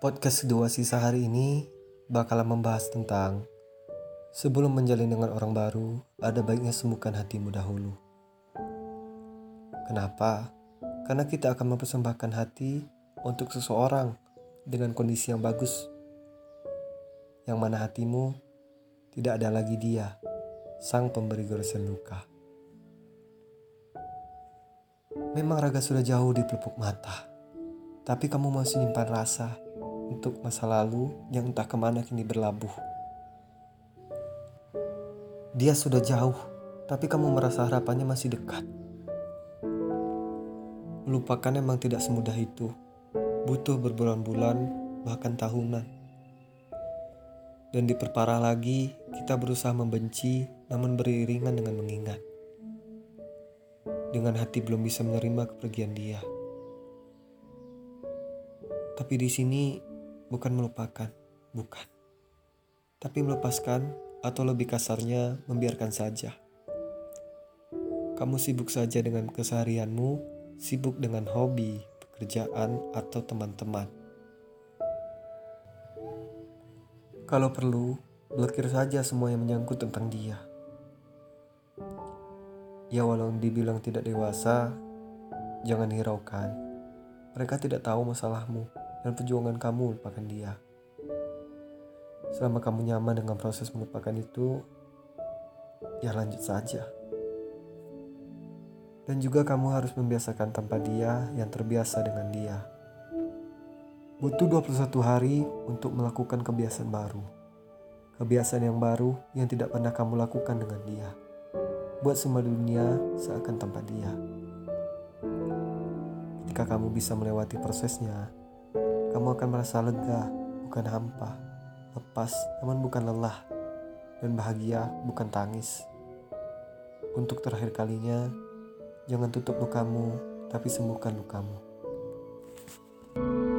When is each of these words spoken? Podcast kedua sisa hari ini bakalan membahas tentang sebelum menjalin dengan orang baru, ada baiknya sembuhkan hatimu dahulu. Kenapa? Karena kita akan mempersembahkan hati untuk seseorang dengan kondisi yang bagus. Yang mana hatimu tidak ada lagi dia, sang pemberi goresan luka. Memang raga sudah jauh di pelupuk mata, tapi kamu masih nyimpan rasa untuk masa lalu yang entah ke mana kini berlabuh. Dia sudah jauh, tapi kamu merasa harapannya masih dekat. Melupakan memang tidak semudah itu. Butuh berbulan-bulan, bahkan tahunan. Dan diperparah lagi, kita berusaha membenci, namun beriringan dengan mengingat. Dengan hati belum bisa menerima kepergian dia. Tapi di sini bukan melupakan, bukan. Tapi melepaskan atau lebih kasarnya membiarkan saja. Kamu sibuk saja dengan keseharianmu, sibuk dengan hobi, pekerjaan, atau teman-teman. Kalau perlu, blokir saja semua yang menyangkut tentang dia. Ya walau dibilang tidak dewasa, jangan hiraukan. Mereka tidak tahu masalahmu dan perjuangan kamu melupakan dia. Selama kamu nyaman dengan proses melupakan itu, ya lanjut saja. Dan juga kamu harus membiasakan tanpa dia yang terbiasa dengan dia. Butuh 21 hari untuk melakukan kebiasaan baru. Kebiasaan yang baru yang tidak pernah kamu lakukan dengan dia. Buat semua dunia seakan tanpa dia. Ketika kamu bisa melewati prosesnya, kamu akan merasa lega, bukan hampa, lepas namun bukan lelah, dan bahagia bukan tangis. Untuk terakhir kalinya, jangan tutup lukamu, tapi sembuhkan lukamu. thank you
Podcast 0.00 0.48
kedua 0.48 0.72
sisa 0.72 0.96
hari 0.96 1.28
ini 1.28 1.68
bakalan 2.08 2.56
membahas 2.56 2.88
tentang 2.88 3.44
sebelum 4.32 4.72
menjalin 4.72 5.12
dengan 5.12 5.28
orang 5.28 5.52
baru, 5.52 6.00
ada 6.24 6.40
baiknya 6.40 6.72
sembuhkan 6.72 7.20
hatimu 7.20 7.52
dahulu. 7.52 7.92
Kenapa? 9.84 10.56
Karena 11.04 11.28
kita 11.28 11.52
akan 11.52 11.76
mempersembahkan 11.76 12.32
hati 12.32 12.80
untuk 13.28 13.52
seseorang 13.52 14.16
dengan 14.64 14.96
kondisi 14.96 15.36
yang 15.36 15.44
bagus. 15.44 15.84
Yang 17.44 17.58
mana 17.60 17.84
hatimu 17.84 18.32
tidak 19.12 19.36
ada 19.36 19.52
lagi 19.52 19.76
dia, 19.76 20.16
sang 20.80 21.12
pemberi 21.12 21.44
goresan 21.44 21.84
luka. 21.84 22.24
Memang 25.36 25.60
raga 25.60 25.84
sudah 25.84 26.00
jauh 26.00 26.32
di 26.32 26.40
pelupuk 26.48 26.80
mata, 26.80 27.28
tapi 28.08 28.32
kamu 28.32 28.48
masih 28.48 28.80
nyimpan 28.80 29.08
rasa 29.12 29.68
untuk 30.10 30.42
masa 30.42 30.66
lalu 30.66 31.14
yang 31.30 31.54
entah 31.54 31.64
ke 31.64 31.78
mana 31.78 32.02
kini 32.02 32.26
berlabuh. 32.26 32.74
Dia 35.54 35.74
sudah 35.78 36.02
jauh, 36.02 36.36
tapi 36.90 37.06
kamu 37.06 37.30
merasa 37.30 37.66
harapannya 37.66 38.06
masih 38.06 38.34
dekat. 38.34 38.66
Melupakan 41.06 41.54
memang 41.54 41.78
tidak 41.78 42.02
semudah 42.02 42.34
itu. 42.34 42.70
Butuh 43.46 43.78
berbulan-bulan, 43.78 44.58
bahkan 45.06 45.34
tahunan. 45.34 45.86
Dan 47.70 47.86
diperparah 47.86 48.42
lagi, 48.42 48.94
kita 49.14 49.38
berusaha 49.38 49.70
membenci, 49.70 50.46
namun 50.70 50.98
beriringan 50.98 51.54
dengan 51.54 51.78
mengingat. 51.78 52.20
Dengan 54.10 54.34
hati 54.38 54.58
belum 54.62 54.82
bisa 54.82 55.06
menerima 55.06 55.54
kepergian 55.54 55.94
dia. 55.94 56.18
Tapi 58.98 59.14
di 59.18 59.30
sini 59.30 59.89
bukan 60.30 60.54
melupakan, 60.54 61.10
bukan. 61.50 61.86
Tapi 63.02 63.18
melepaskan 63.26 63.90
atau 64.22 64.46
lebih 64.46 64.70
kasarnya 64.70 65.42
membiarkan 65.50 65.90
saja. 65.90 66.38
Kamu 68.14 68.38
sibuk 68.38 68.70
saja 68.70 69.02
dengan 69.02 69.26
keseharianmu, 69.26 70.10
sibuk 70.56 71.02
dengan 71.02 71.26
hobi, 71.26 71.82
pekerjaan, 71.98 72.78
atau 72.94 73.20
teman-teman. 73.26 73.90
Kalau 77.26 77.50
perlu, 77.50 77.98
blokir 78.30 78.68
saja 78.70 79.02
semua 79.02 79.34
yang 79.34 79.42
menyangkut 79.42 79.82
tentang 79.82 80.12
dia. 80.12 80.38
Ya 82.92 83.06
walau 83.06 83.32
dibilang 83.34 83.80
tidak 83.80 84.04
dewasa, 84.04 84.74
jangan 85.64 85.88
hiraukan. 85.94 86.50
Mereka 87.38 87.62
tidak 87.62 87.86
tahu 87.86 88.02
masalahmu 88.04 88.89
dan 89.04 89.12
perjuangan 89.16 89.56
kamu 89.56 89.96
melupakan 89.96 90.24
dia. 90.24 90.52
Selama 92.30 92.62
kamu 92.62 92.94
nyaman 92.94 93.24
dengan 93.24 93.36
proses 93.40 93.72
melupakan 93.74 94.14
itu, 94.14 94.62
ya 96.04 96.14
lanjut 96.14 96.40
saja. 96.40 96.86
Dan 99.08 99.18
juga 99.18 99.42
kamu 99.42 99.74
harus 99.74 99.90
membiasakan 99.98 100.54
tanpa 100.54 100.78
dia 100.78 101.26
yang 101.34 101.50
terbiasa 101.50 102.06
dengan 102.06 102.30
dia. 102.30 102.56
Butuh 104.20 104.46
21 104.46 105.00
hari 105.00 105.42
untuk 105.66 105.96
melakukan 105.96 106.44
kebiasaan 106.44 106.92
baru. 106.92 107.24
Kebiasaan 108.20 108.68
yang 108.68 108.76
baru 108.76 109.16
yang 109.32 109.48
tidak 109.48 109.72
pernah 109.72 109.96
kamu 109.96 110.20
lakukan 110.20 110.60
dengan 110.60 110.80
dia. 110.84 111.08
Buat 112.04 112.20
semua 112.20 112.44
dunia 112.44 112.84
seakan 113.16 113.56
tanpa 113.56 113.80
dia. 113.80 114.12
Ketika 116.44 116.76
kamu 116.76 116.92
bisa 116.92 117.16
melewati 117.16 117.56
prosesnya, 117.56 118.28
kamu 119.20 119.36
akan 119.36 119.48
merasa 119.52 119.84
lega, 119.84 120.32
bukan 120.64 120.86
hampa, 120.88 121.36
lepas 121.92 122.32
namun 122.64 122.80
bukan 122.80 123.04
lelah, 123.04 123.44
dan 124.24 124.32
bahagia 124.32 124.88
bukan 125.04 125.28
tangis. 125.28 125.84
Untuk 127.12 127.44
terakhir 127.44 127.76
kalinya, 127.76 128.32
jangan 129.12 129.28
tutup 129.28 129.60
lukamu, 129.60 130.16
tapi 130.48 130.72
sembuhkan 130.72 131.20
lukamu. 131.20 131.68
thank 133.12 133.44
you 133.44 133.49